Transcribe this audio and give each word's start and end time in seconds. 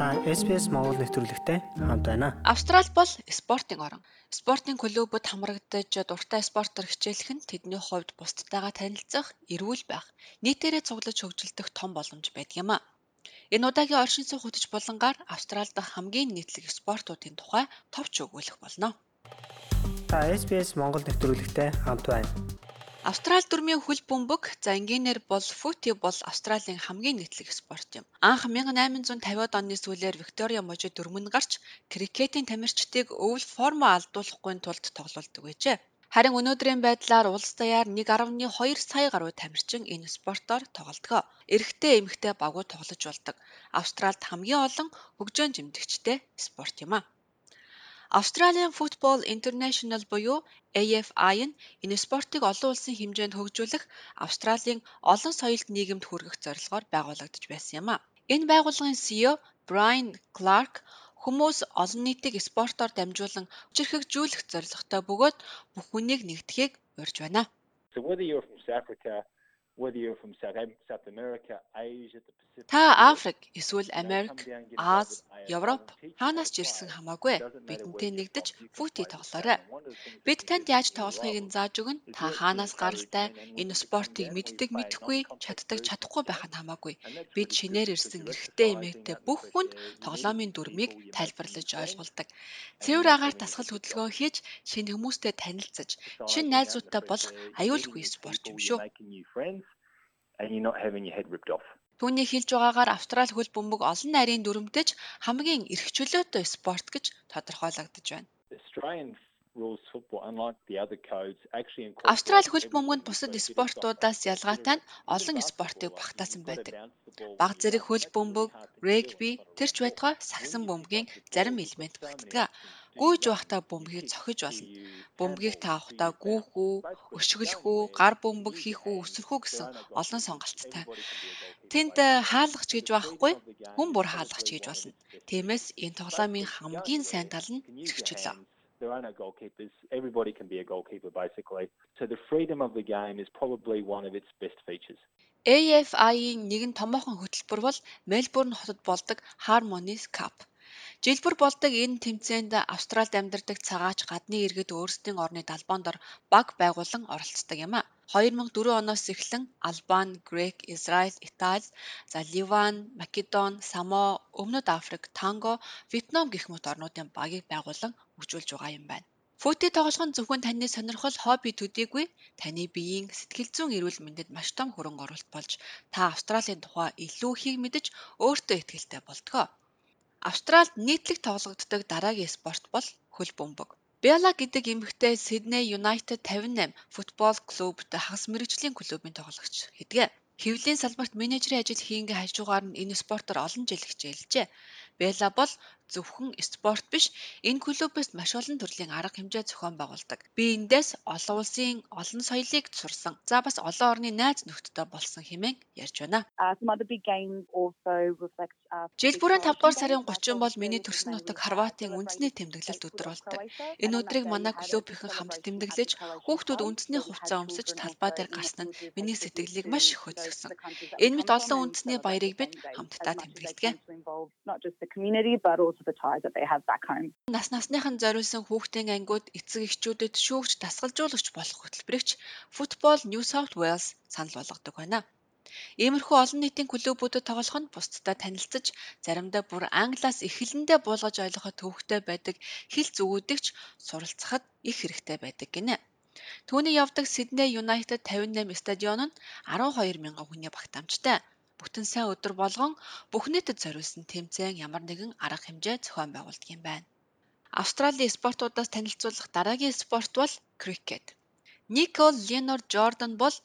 Та 0.00 0.16
SBS 0.24 0.72
Монгол 0.72 0.96
нэвтрүүлэгтэй 0.96 1.60
хамт 1.76 2.08
байна. 2.08 2.32
Австрал 2.40 2.88
бол 2.96 3.10
спортын 3.28 3.84
орн. 3.84 4.00
Спортын 4.32 4.80
клубуд 4.80 5.28
хамрагдаж 5.28 5.92
дуртай 6.08 6.40
спортоор 6.40 6.88
хичээлэх 6.88 7.28
нь 7.36 7.44
тэдний 7.44 7.76
хувьд 7.76 8.16
бусдтайгаа 8.16 8.72
танилцах, 8.72 9.36
эрүүл 9.52 9.84
байх, 9.84 10.08
нийтээрээ 10.40 10.88
цуглаж 10.88 11.20
хөгжилдөх 11.20 11.68
том 11.76 11.92
боломж 11.92 12.32
байдаг 12.32 12.56
юм 12.64 12.72
а. 12.72 12.80
Энэ 13.52 13.68
удаагийн 13.68 14.00
оршин 14.00 14.24
суух 14.24 14.48
хөтөч 14.48 14.72
булангаар 14.72 15.20
Австрал 15.28 15.68
дахь 15.76 15.92
хамгийн 15.92 16.32
нийтлэг 16.32 16.64
спортуудын 16.72 17.36
тухай 17.36 17.68
товч 17.92 18.24
өгүүлэх 18.24 18.56
болно. 18.56 18.96
Та 20.08 20.24
SBS 20.32 20.80
Монгол 20.80 21.04
нэвтрүүлэгтэй 21.04 21.76
хамт 21.84 22.08
байна. 22.08 22.32
Австрали 23.08 23.48
дүрмийн 23.48 23.80
хөл 23.80 24.00
бөмбөг 24.10 24.42
за 24.64 24.70
энгийнээр 24.78 25.20
бол 25.32 25.46
фути 25.60 25.90
бол 26.04 26.18
Австралийн 26.30 26.80
хамгийн 26.84 27.16
нийтлэг 27.18 27.48
спорт 27.60 27.88
юм. 27.98 28.04
Анх 28.30 28.42
1850-ад 28.44 29.52
оны 29.60 29.76
сүүлээр 29.80 30.20
Виктория 30.20 30.60
мужид 30.60 30.92
дүрмэн 30.94 31.26
гарч 31.34 31.50
крикетийн 31.92 32.44
тамирчдыг 32.50 33.06
өвөл 33.24 33.46
форма 33.56 33.86
алдуулахгүй 33.96 34.54
тулд 34.60 34.84
тоглуулдаг 34.98 35.42
байжээ. 35.44 35.76
Харин 36.14 36.36
өнөөдрийн 36.40 36.80
байдлаар 36.84 37.26
улс 37.32 37.50
даяар 37.60 37.88
1.2 37.88 38.76
сая 38.90 39.08
гаруй 39.14 39.32
тамирчин 39.40 39.82
энэ 39.94 40.08
спортоор 40.16 40.62
тоглодог. 40.76 41.24
Эрэгтэй 41.54 41.92
эмэгтэй 42.00 42.32
багуу 42.42 42.64
тоглож 42.68 43.02
болдог. 43.08 43.36
Австралид 43.80 44.22
хамгийн 44.28 44.64
олон 44.68 44.88
хөгжөөн 45.16 45.54
жимдэгчтэй 45.56 46.16
спорт 46.46 46.76
юм 46.84 46.92
а. 46.98 47.00
Australian 48.10 48.72
Football 48.78 49.20
International 49.36 50.02
буюу 50.10 50.38
AFI 50.80 51.38
нь 51.46 51.56
энэ 51.84 51.96
спортыг 52.04 52.42
олон 52.52 52.70
улсын 52.74 52.94
хэмжээнд 52.98 53.36
хөгжүүлэх 53.36 53.84
Австралийн 54.24 54.80
олон 55.12 55.34
соёлт 55.40 55.68
нийгэмд 55.76 56.04
хүргэх 56.06 56.36
зорилгоор 56.44 56.84
байгуулагдаж 56.94 57.44
байсан 57.52 57.74
юм 57.80 57.88
а. 57.94 58.02
Энэ 58.34 58.48
байгууллагын 58.50 58.98
CEO 59.04 59.32
Brian 59.68 60.08
Clark 60.36 60.74
хүмүүс 61.22 61.58
олон 61.82 62.02
нийтийг 62.06 62.34
спортоор 62.48 62.90
дамжуулан 62.94 63.46
хүчирхэгжүүлэх 63.68 64.42
зорилготой 64.52 65.00
бөгөөд 65.08 65.36
бүх 65.74 65.86
хүнийг 65.90 66.22
нэгтгэхийг 66.26 66.72
урьж 67.00 67.16
байна. 67.22 67.42
So 67.94 67.98
whether 68.08 68.26
you're 68.30 68.46
from 68.46 68.60
South 68.66 68.82
Africa. 68.82 69.24
Та 72.66 72.82
Африк, 73.10 73.38
эсвэл 73.54 73.90
Америк, 73.92 74.36
Аз, 74.76 75.24
Европ 75.56 75.84
хаанаас 76.20 76.50
ч 76.54 76.56
ирсэн 76.62 76.88
хамаагүй 76.92 77.36
бидэнтэй 77.68 78.10
нэгдэж 78.18 78.46
фути 78.76 79.04
тоглоорой. 79.12 79.58
Бид 80.26 80.40
танд 80.48 80.66
яаж 80.76 80.86
тоглохыг 80.98 81.38
нь 81.44 81.52
зааж 81.54 81.74
өгнө. 81.80 82.00
Та 82.16 82.24
хаанаас 82.38 82.72
гаралтай 82.82 83.26
энэ 83.60 83.74
спортыг 83.82 84.28
мэддэг 84.36 84.68
мэдхгүй, 84.78 85.18
чаддаг 85.44 85.78
чадахгүй 85.86 86.22
байх 86.26 86.42
нь 86.48 86.56
хамаагүй. 86.58 86.94
Бид 87.34 87.50
шинээр 87.58 87.88
ирсэн 87.94 88.22
эрэгтэй 88.30 88.68
эмээтэй 88.74 89.16
бүх 89.26 89.40
хүнд 89.52 89.72
тоглоомын 90.04 90.50
дүрмийг 90.52 90.92
тайлбарлаж 91.16 91.68
ойлгуулдаг. 91.82 92.28
Цэвэр 92.82 93.08
агаар 93.14 93.34
тасгал 93.38 93.70
хөдөлгөөн 93.72 94.12
хийж 94.18 94.36
шинэ 94.70 94.90
хүмүүстэй 94.92 95.32
танилцаж, 95.42 95.90
шинэ 96.30 96.50
найзуудтай 96.52 97.02
болох 97.10 97.30
аюулгүй 97.60 98.04
спорт 98.14 98.42
юм 98.50 98.58
шүү 98.66 98.78
and 100.40 100.54
you're 100.54 100.62
not 100.62 100.80
having 100.80 101.04
your 101.04 101.14
head 101.14 101.28
ripped 101.28 101.50
off. 101.50 101.62
Түүний 102.00 102.26
хэлж 102.28 102.48
байгаагаар 102.56 102.90
Австрали 102.96 103.32
хөл 103.36 103.50
бөмбөг 103.54 103.80
олон 103.92 104.10
нарийн 104.16 104.42
дүрмтэйч 104.44 104.88
хамгийн 105.26 105.62
эрх 105.74 105.86
чөлөөтэй 105.96 106.44
спорт 106.54 106.86
гэж 106.94 107.04
тодорхойлогдож 107.32 108.06
байна. 108.12 108.28
Австрали 112.12 112.48
хөл 112.50 112.66
бөмбөнд 112.72 113.02
бусад 113.08 113.34
спортуудаас 113.48 114.20
ялгаатай 114.32 114.76
нь 114.78 114.86
олон 115.16 115.36
спортыг 115.50 115.90
багтаасан 116.00 116.42
байдаг. 116.46 116.74
Баг 117.40 117.52
зэрэг 117.60 117.82
хөл 117.86 118.04
бөмбөг, 118.14 118.48
регби, 118.88 119.30
тэрч 119.58 119.76
байтугай 119.82 120.14
сагсан 120.30 120.62
бөмбөгийн 120.70 121.10
зарим 121.34 121.56
элемент 121.64 121.96
багтдаг. 122.02 122.46
Гүйж 123.00 123.22
байхдаа 123.30 123.60
бөмбөгийг 123.70 124.06
цохиж 124.12 124.38
болно. 124.46 124.68
Бөмбөгийг 125.18 125.56
таавахдаа 125.64 126.10
гүүх 126.24 126.48
үү, 126.64 126.74
өшгөлөх 127.18 127.62
үү, 127.72 127.80
гар 127.98 128.14
бөмбөг 128.22 128.54
хийх 128.62 128.80
үү, 128.86 128.96
өсрөх 129.02 129.30
үү 129.34 129.40
гэсэн 129.42 129.66
олон 130.00 130.20
сонголттой. 130.26 130.84
Тэнд 131.72 131.96
э, 132.06 132.08
хаалгач 132.30 132.70
гэж 132.74 132.86
байхгүй, 132.94 133.32
хүн 133.74 133.88
бүр 133.94 134.06
хаалгач 134.14 134.46
гэж 134.50 134.64
болно. 134.70 134.92
Тиймээс 135.28 135.64
энэ 135.84 135.98
тоглоомын 136.00 136.50
хамгийн 136.54 137.02
сайн 137.10 137.28
тал 137.32 137.48
нь 137.54 137.64
эрхчлөө. 137.86 138.34
There 138.80 138.92
are 138.92 139.02
no 139.02 139.12
goalkeepers. 139.12 139.70
Everybody 139.92 140.32
can 140.32 140.48
be 140.48 140.58
a 140.58 140.64
goalkeeper 140.64 141.10
basically. 141.10 141.68
So 141.98 142.06
the 142.06 142.16
freedom 142.30 142.62
of 142.62 142.72
the 142.74 142.82
game 142.82 143.20
is 143.20 143.28
probably 143.40 143.82
one 143.82 144.04
of 144.06 144.14
its 144.14 144.30
best 144.40 144.58
features. 144.66 144.98
AFI-ийн 145.48 146.48
нэгэн 146.52 146.72
томоохон 146.76 147.16
хөтөлбөр 147.20 147.60
бол 147.64 147.78
Мельбурн 148.12 148.52
хотод 148.56 148.80
болдог 148.84 149.18
Harmonies 149.46 150.04
Cup. 150.08 150.36
Жилбэр 151.04 151.34
болдог 151.42 151.72
энэ 151.82 152.02
тэмцээнд 152.04 152.52
Австралид 152.74 153.14
амьдардаг 153.20 153.58
цагаач 153.68 154.00
гадны 154.10 154.36
иргэд 154.44 154.70
өөрсдийн 154.78 155.16
орны 155.24 155.42
далбаан 155.50 155.82
дор 155.84 155.96
баг 156.32 156.46
байгуулан 156.60 157.04
оролцдог 157.14 157.58
юм 157.66 157.72
а. 157.80 157.88
2004 158.12 158.80
оноос 158.80 159.04
эхлэн 159.14 159.44
Албани, 159.68 160.20
Грек, 160.28 160.56
Израиль, 160.74 161.22
Итали, 161.28 161.72
за 162.12 162.20
Ливан, 162.32 162.76
Македон, 163.00 163.52
Само, 163.70 164.04
Өмнөд 164.42 164.66
Африк, 164.78 165.04
Танго, 165.18 165.52
Вьетнам 165.90 166.26
гэх 166.34 166.44
мэт 166.52 166.64
орнуудын 166.70 167.08
багийг 167.16 167.44
байгуулан 167.52 167.92
хөгжүүлж 168.14 168.48
байгаа 168.52 168.76
юм 168.78 168.84
байна. 168.92 169.06
Фүти 169.42 169.68
тоглох 169.76 170.04
нь 170.06 170.16
зөвхөн 170.16 170.44
таны 170.44 170.66
сонирхол, 170.68 171.16
хобби 171.24 171.50
төдийгүй 171.60 172.04
таны 172.40 172.64
биеийн 172.74 173.06
сэтгэл 173.18 173.50
зүйн 173.56 173.76
эрүүл 173.78 174.04
мэндэд 174.04 174.28
маш 174.36 174.48
том 174.58 174.68
хөрөнгө 174.72 175.04
оруулалт 175.04 175.28
болж 175.34 175.50
та 175.92 176.00
Австралийн 176.12 176.60
тухай 176.62 176.90
илүү 177.04 177.32
ихийг 177.36 177.56
мэдэж 177.64 177.84
өөртөө 178.24 178.56
ихтэй 178.60 179.00
болтгоо. 179.08 179.46
Австралид 180.28 180.74
нийтлэг 180.86 181.18
тоглогддог 181.26 181.82
дараагийн 181.92 182.34
спорт 182.36 182.64
бол 182.74 182.86
хөл 183.14 183.32
бөмбөг. 183.38 183.70
Бяла 184.04 184.30
гэдэг 184.40 184.64
эмэгтэй 184.72 185.14
Сидней 185.26 185.64
Юнайтед 185.76 186.20
58 186.24 186.76
футбол 186.94 187.36
клубт 187.50 187.90
хагас 188.04 188.24
мэрэгжлийн 188.32 188.74
клубын 188.76 189.16
тоглогч 189.16 189.54
хэдгээ. 189.76 190.08
Хэвлийн 190.42 190.80
салбарт 190.80 191.12
менежерийн 191.20 191.62
ажил 191.62 191.80
хийнгээ 191.84 192.18
хажуугаар 192.20 192.64
нь 192.68 192.78
энэ 192.82 192.96
спортоор 193.02 193.38
олон 193.46 193.64
жил 193.68 193.84
хичээлжээ. 193.88 194.46
Бэла 194.98 195.28
бол 195.38 195.52
зөвхөн 195.94 196.28
спорт 196.38 196.84
биш, 196.92 197.06
энэ 197.48 197.60
клубээс 197.64 198.10
маш 198.18 198.30
олон 198.38 198.58
төрлийн 198.60 198.90
арга 198.98 199.16
хэмжээ 199.16 199.44
зохион 199.46 199.74
байгуулдаг. 199.78 200.20
Би 200.36 200.44
эндээс 200.56 200.88
олон 201.14 201.36
улсын 201.42 201.82
олон 202.00 202.20
соёлыг 202.28 202.64
сурсан. 202.80 203.14
За 203.30 203.42
бас 203.44 203.56
олон 203.58 203.88
орны 203.92 204.10
найз 204.10 204.46
нөхдөдтэй 204.46 204.86
болсон 204.94 205.22
хэмээн 205.26 205.56
ярьж 205.82 205.96
байна. 206.02 206.20
Жил 209.00 209.16
бүрийн 209.20 209.42
5 209.42 209.58
дугаар 209.58 209.76
сарын 209.80 210.04
30 210.06 210.38
бол 210.42 210.54
миний 210.62 210.82
төрсөн 210.82 211.10
нутаг 211.12 211.38
Хорватын 211.42 211.96
үндэсний 211.98 212.30
тэмдэглэлт 212.30 212.86
өдөр 212.88 213.08
болдог. 213.10 213.40
Энэ 213.84 213.98
өдрийг 214.00 214.26
манай 214.30 214.54
клубийнхэн 214.54 215.10
хамт 215.10 215.42
тэмдэглэж, 215.44 215.90
хүүхдүүд 216.24 216.60
үндэсний 216.66 217.02
хувцас 217.02 217.42
өмсөж 217.42 217.68
талбай 217.80 218.10
дээр 218.14 218.30
гарсан 218.30 218.70
нь 218.70 218.74
миний 218.96 219.18
сэтгэлийг 219.18 219.66
маш 219.72 219.86
их 219.92 220.00
хөдөлгсөн. 220.06 220.52
Энэ 221.04 221.16
мэт 221.18 221.30
олон 221.36 221.58
үндэсний 221.64 221.98
баярыг 221.98 222.34
бид 222.40 222.52
хамтдаа 222.76 223.14
тэмдэглэдэг 223.18 223.74
ties 226.02 226.20
that 226.24 226.34
they 226.36 226.46
have 226.52 226.62
back 226.70 226.84
home. 226.90 227.08
Нас 227.36 227.46
насныхан 227.54 227.96
зориулсан 228.02 228.42
хүүхдийн 228.48 228.88
ангиуд 228.96 229.26
эцэг 229.38 229.62
эхчүүдэд 229.68 230.14
шүүгч 230.24 230.52
дасгалжуулагч 230.62 231.26
болох 231.36 231.58
хөтөлбөрөгч 231.60 232.08
Football 232.56 232.98
New 233.12 233.22
South 233.32 233.54
Wales 233.60 233.86
санал 234.14 234.36
болгодог 234.38 234.74
байна. 234.80 235.00
Иймэрхүү 235.82 236.16
олон 236.22 236.40
нийтийн 236.42 236.68
клубүүдэд 236.70 237.26
тоглох 237.26 237.58
нь 237.60 237.72
бусдтай 237.74 238.16
танилцаж, 238.22 238.66
заримдаа 239.04 239.42
бүр 239.50 239.64
англиас 239.82 240.18
эхлэндээ 240.28 240.78
буулгаж 240.82 241.16
ойлгоход 241.24 241.56
төвөгтэй 241.58 242.00
байдаг 242.10 242.36
хэл 242.72 242.90
зүгүүдэгч 242.96 243.44
суралцахад 243.86 244.44
их 244.70 244.76
хэрэгтэй 244.78 245.16
байдаг 245.24 245.48
гинэ. 245.54 245.76
Түүний 246.48 246.74
явдаг 246.82 247.06
Sydney 247.14 247.48
United 247.62 248.00
58 248.02 248.62
стадион 248.62 249.00
нь 249.06 249.16
12 249.46 250.04
мянган 250.04 250.26
хүний 250.28 250.50
багтаамжтай 250.56 251.16
бүтэн 251.60 251.86
сайн 251.92 252.10
өдөр 252.12 252.32
болгон 252.42 252.72
бүх 253.12 253.24
нийтэд 253.32 253.58
зориулсан 253.64 254.02
тэмцээн 254.12 254.60
ямар 254.66 254.82
нэгэн 254.88 255.12
арга 255.26 255.44
хэмжээ 255.46 255.76
зохион 255.84 256.10
байгуулдаг 256.12 256.48
юм 256.56 256.62
байна. 256.68 256.86
Австралийн 257.62 258.14
спортуудаас 258.16 258.68
танилцуулах 258.74 259.28
дараагийн 259.36 259.74
спорт 259.82 260.12
бол 260.20 260.34
крикет. 260.62 261.06
Никол 261.76 262.14
Ленор 262.28 262.60
Жордан 262.72 263.12
бол 263.22 263.36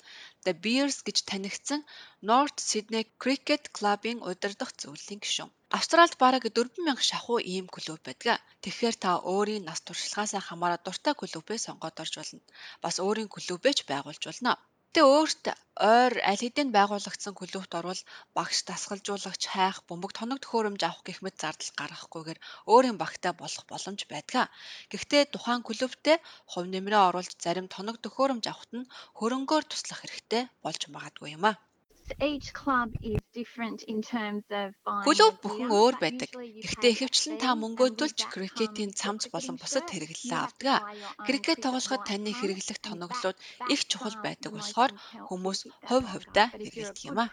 The 0.46 0.54
Bears 0.64 0.98
гэж 1.08 1.18
танигдсан 1.30 1.82
North 2.30 2.58
Sydney 2.70 3.06
Cricket 3.22 3.64
Club-ын 3.78 4.20
удирдах 4.30 4.72
зөвлөлийн 4.82 5.22
гишүүн. 5.24 5.52
Австральд 5.78 6.14
бараг 6.24 6.44
4000 6.58 7.10
шахуу 7.10 7.40
ийм 7.54 7.66
клуб 7.76 8.00
байдаг. 8.08 8.38
Тэгэхээр 8.64 8.96
та 9.04 9.12
өөрийн 9.34 9.66
нас 9.70 9.80
туршлагаас 9.86 10.34
хамаарат 10.48 10.82
дуртай 10.86 11.14
клубээ 11.18 11.60
сонгоод 11.66 12.02
орж 12.04 12.14
болно. 12.18 12.42
Бас 12.84 12.96
өөрийн 13.06 13.30
клубээ 13.34 13.74
ч 13.78 13.80
байгуулж 13.90 14.24
болно. 14.30 14.54
Гэхдээ 14.96 15.14
өөрт 15.20 15.46
ойр 15.76 16.14
аль 16.32 16.44
хэдийн 16.44 16.70
байгуулагдсан 16.72 17.34
клубт 17.36 17.72
орвол 17.80 18.02
багш 18.38 18.58
дасгалжуулагч 18.70 19.44
хайх, 19.52 19.78
бөмбөг 19.88 20.12
тоног 20.16 20.40
төхөөрөмж 20.40 20.82
авах 20.88 21.04
гэх 21.04 21.20
мэт 21.20 21.36
зардал 21.42 21.72
гаргахгүйгээр 21.80 22.40
өөрийн 22.72 22.98
багтай 23.04 23.34
болох 23.36 23.64
боломж 23.68 24.02
байдаг. 24.08 24.48
Гэхдээ 24.92 25.24
тухайн 25.36 25.68
клубтээ 25.68 26.18
хувь 26.52 26.72
нэмрээ 26.72 27.02
оруулж 27.12 27.36
зарим 27.44 27.68
тоног 27.76 28.00
төхөөрөмж 28.00 28.46
авахт 28.48 28.72
нь 28.78 28.90
хөрөнгөөр 29.20 29.64
туслах 29.68 30.00
хэрэгтэй 30.00 30.44
болж 30.64 30.82
магадгүй 30.96 31.36
юм 31.36 31.44
а. 31.52 31.60
Each 32.20 32.54
club 32.54 32.90
is 33.02 33.22
different 33.34 33.84
in 33.84 34.02
terms 34.02 34.46
of 34.50 34.74
buying 34.86 35.06
Клуб 35.06 35.34
the 35.36 35.42
бүхэн 35.44 35.70
өөр 35.80 35.96
байдаг. 36.04 36.30
Гэхдээ 36.36 36.92
ихэвчлэн 36.94 37.38
та 37.42 37.50
and 37.54 37.62
мөнгөө 37.64 37.88
with 37.90 38.00
төлж 38.02 38.18
that 38.22 38.32
крикетийн 38.34 38.92
цамц 39.00 39.24
болон 39.34 39.56
бусад 39.62 39.84
to 39.90 39.98
авдаг. 40.46 40.86
Крикет 41.28 41.60
тоглоход 41.66 42.02
таны 42.10 42.32
хэрэглэх 42.40 42.80
тоноглууд 42.88 43.38
их 43.74 43.80
чухал 43.90 44.16
байдаг 44.26 44.52
болохоор 44.54 44.92
хүмүүс 45.30 45.60
хувь 45.88 46.08
хувьдаа 46.12 46.48
хэрэглэдэг 46.54 47.06
юм 47.10 47.18
а. 47.24 47.26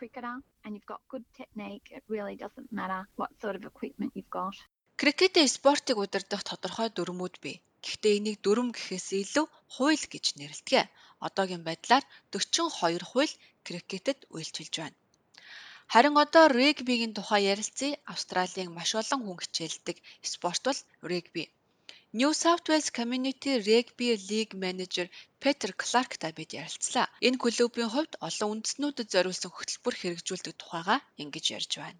Крикетийн 5.00 5.50
спортыг 5.56 5.96
удирдах 6.04 6.42
тодорхой 6.48 6.88
дүрмүүд 6.92 7.34
бий. 7.44 7.56
Гэхдээ 7.82 8.14
энийг 8.18 8.38
дүрм 8.44 8.68
гэхээс 8.70 9.08
илүү 9.22 9.46
хууль 9.74 10.04
гэж 10.12 10.24
нэрлэдэг. 10.38 10.86
Одоогийн 11.26 11.66
байдлаар 11.66 12.04
42 12.30 13.02
хууль 13.10 13.34
крикетэд 13.66 14.18
үйлчилж 14.34 14.74
байна. 14.82 14.98
Харин 15.92 16.16
одоо 16.24 16.44
регбигийн 16.58 17.12
тухай 17.16 17.42
ярилцъя. 17.52 17.98
Австралийн 18.12 18.70
маш 18.76 18.90
олон 19.00 19.20
хүн 19.24 19.38
хичээлдэг 19.42 19.96
спорт 20.32 20.62
бол 20.66 20.80
регби. 21.10 21.44
New 22.18 22.32
South 22.42 22.66
Wales 22.70 22.88
Community 22.98 23.52
Rugby 23.68 24.08
League 24.30 24.54
Manager 24.64 25.06
Петер 25.42 25.74
Кларк 25.74 26.22
та 26.22 26.30
бид 26.30 26.54
ярилцлаа. 26.54 27.10
Энэ 27.18 27.34
клубын 27.42 27.90
хувьд 27.90 28.14
олон 28.22 28.62
үндэстнүүдэд 28.62 29.10
зориулсан 29.10 29.50
хөтөлбөр 29.50 29.94
хэрэгжүүлдэг 29.98 30.54
тухайга 30.54 31.02
ингэж 31.18 31.58
ярьж 31.58 31.82
байна. 31.82 31.98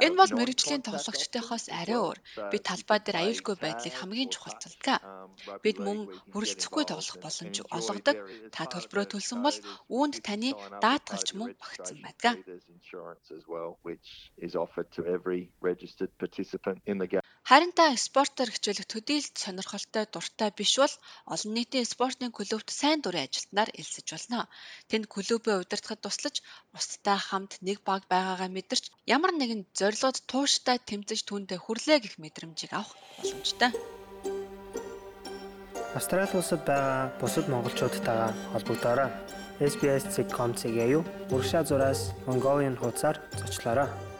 Энэ 0.00 0.16
бол 0.16 0.32
мэрэгжлийн 0.40 0.80
as 0.88 1.68
арай 1.68 2.00
өөр. 2.00 2.18
So 2.32 2.48
Бид 2.48 2.64
талбай 2.64 2.98
дээр 3.04 3.20
аюулгүй 3.28 3.56
байдлыг 3.60 3.92
хамгийн 3.92 4.32
or 4.32 4.34
чухалчилдаг. 4.34 4.96
touch. 4.96 5.04
Um, 5.04 5.60
Бид 5.60 5.76
мөн 5.84 6.08
involved 6.32 6.88
тоглох 6.88 7.18
боломж 7.20 7.56
олгодог. 7.68 8.16
various 8.16 8.56
Та 8.56 8.64
төлбөрөө 8.64 9.06
төлсөн 9.12 9.40
бол 9.44 9.58
үүнд 9.92 10.14
таны 10.24 10.56
даатгалч 10.80 11.36
мөн 11.36 11.52
багтсан 11.60 12.00
байдаг. 12.00 12.40
Харин 17.44 17.76
та 17.76 17.92
спортоор 17.92 18.48
хичээлэх 18.48 18.88
төдийлд 18.88 19.36
сонирхолтой 19.36 20.08
дуртай 20.08 20.48
биш 20.56 20.80
бол 20.80 20.94
олон 21.28 21.52
нийтийн 21.52 21.84
спортын 21.84 22.32
клубт 22.32 22.72
сайн 22.72 23.04
дурын 23.04 23.28
ажилтнаар 23.28 23.68
элсэж 23.76 24.06
болно. 24.16 24.48
Тэнд 24.88 25.12
клубээ 25.12 25.60
удирдахад 25.60 26.00
туслаж, 26.00 26.40
бусдтай 26.72 27.20
хамт 27.20 27.60
нэг 27.60 27.84
баг 27.84 28.08
байгаагаа 28.08 28.48
мэдэрч 28.48 28.84
ямар 29.04 29.36
нэгэн 29.36 29.68
зорилгод 29.76 30.24
тууштай 30.24 30.80
тэмцэж 30.88 31.20
түүндээ 31.28 31.60
хүрлээ 31.60 31.98
гэх 32.00 32.16
мэдрэмжийг 32.16 32.72
авах 32.72 32.96
боломжтой. 33.20 33.70
Австрали 35.92 36.32
улсад 36.32 36.64
байгаа 36.64 37.12
бусад 37.20 37.46
монголчуудтайгаа 37.52 38.32
холбогдоорой. 38.56 39.12
SBS.com.cg-ийг 39.60 41.04
урагшаа 41.28 41.62
зураас 41.68 42.00
Mongolian 42.24 42.80
хуудасаар 42.80 43.20
зочлоорой. 43.36 44.13